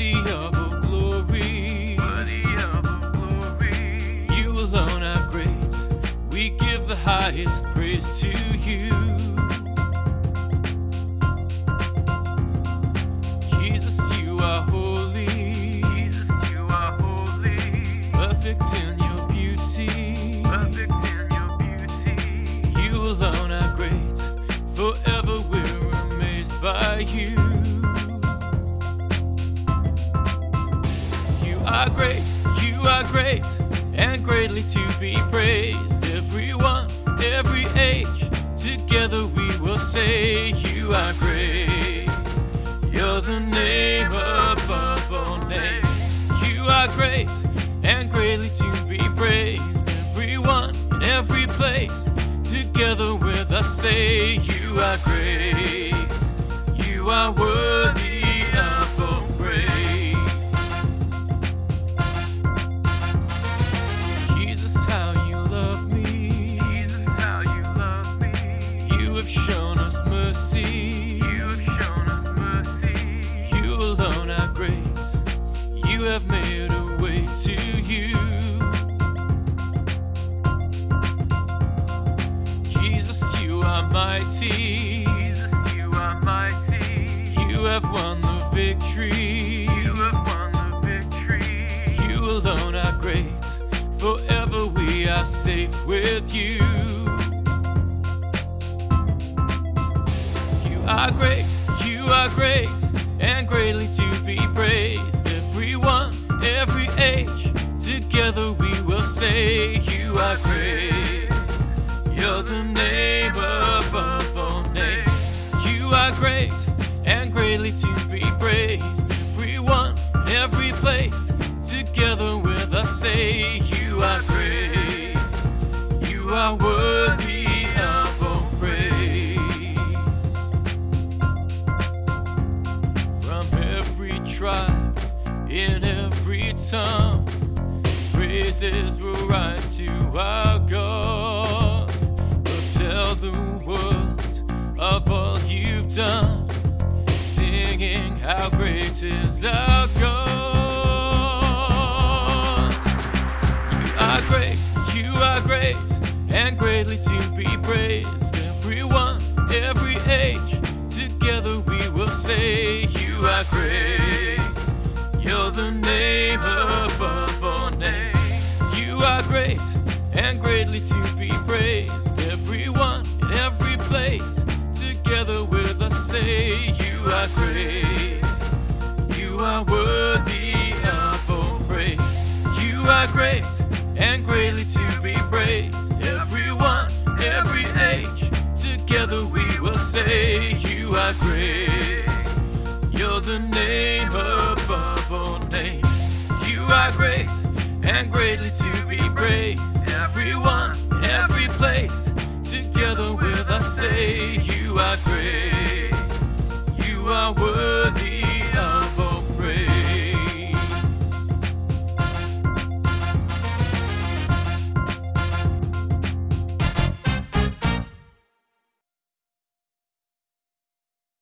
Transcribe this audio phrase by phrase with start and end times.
[0.00, 1.96] worthy of glory.
[4.34, 5.74] You alone are great.
[6.30, 8.28] We give the highest praise to
[8.58, 8.90] you.
[13.58, 15.82] Jesus, you are holy.
[18.12, 20.42] Perfect in your beauty.
[22.80, 24.18] You alone are great.
[24.74, 27.39] Forever we're amazed by you.
[31.70, 32.22] Are great,
[32.62, 33.44] you are great,
[33.94, 36.04] and greatly to be praised.
[36.10, 36.88] Everyone,
[37.22, 38.20] every age,
[38.56, 42.08] together we will say, You are great.
[42.90, 45.86] You're the name above all names.
[46.48, 47.30] You are great
[47.84, 49.88] and greatly to be praised.
[50.10, 52.10] Everyone in every place,
[52.42, 55.94] together with us, say, You are great.
[56.84, 58.09] You are worthy
[69.30, 71.20] shown us mercy.
[71.22, 73.56] You have shown us mercy.
[73.56, 74.72] You alone are great.
[75.88, 78.16] You have made a way to you.
[82.68, 85.04] Jesus, you are mighty.
[85.04, 87.32] Jesus, you are mighty.
[87.48, 89.68] You have won the victory.
[89.82, 91.68] You have won the victory.
[92.08, 93.44] You alone are great.
[93.98, 96.58] Forever we are safe with you.
[101.00, 101.46] Are great,
[101.86, 102.68] you are great,
[103.20, 105.26] and greatly to be praised.
[105.28, 106.14] Everyone,
[106.44, 107.44] every age,
[107.82, 111.30] together we will say, You are great.
[112.12, 115.22] You're the name above all names.
[115.66, 116.52] You are great,
[117.06, 119.10] and greatly to be praised.
[119.10, 119.94] Everyone,
[120.28, 121.32] every place,
[121.66, 125.16] together with us say, You are great.
[126.10, 126.99] You are worthy
[135.50, 137.26] in every tongue,
[138.12, 141.92] praises will rise to our God.
[142.44, 143.32] We'll tell the
[143.66, 146.48] world of all you've done,
[147.20, 150.30] singing how great is our God.
[153.72, 154.60] You are great,
[154.94, 155.76] you are great,
[156.28, 158.36] and greatly to be praised.
[158.36, 159.20] Everyone,
[159.52, 163.89] every age, together we will say, You are great.
[169.40, 169.60] Great,
[170.12, 172.18] and greatly to be praised.
[172.30, 178.20] Everyone, in every place, together with us say, You are great.
[179.16, 181.98] You are worthy of all praise.
[182.62, 183.50] You are great
[183.96, 185.92] and greatly to be praised.
[186.02, 186.92] Everyone,
[187.22, 187.64] every
[187.94, 188.22] age,
[188.54, 192.20] together we will say, You are great.
[192.92, 195.86] You're the name above all names.
[196.46, 197.30] You are great
[197.82, 198.69] and greatly to
[199.30, 199.88] praised.
[199.88, 202.12] Everyone, every place,
[202.44, 205.92] together with us say, You are great.
[206.84, 207.69] You are worthy.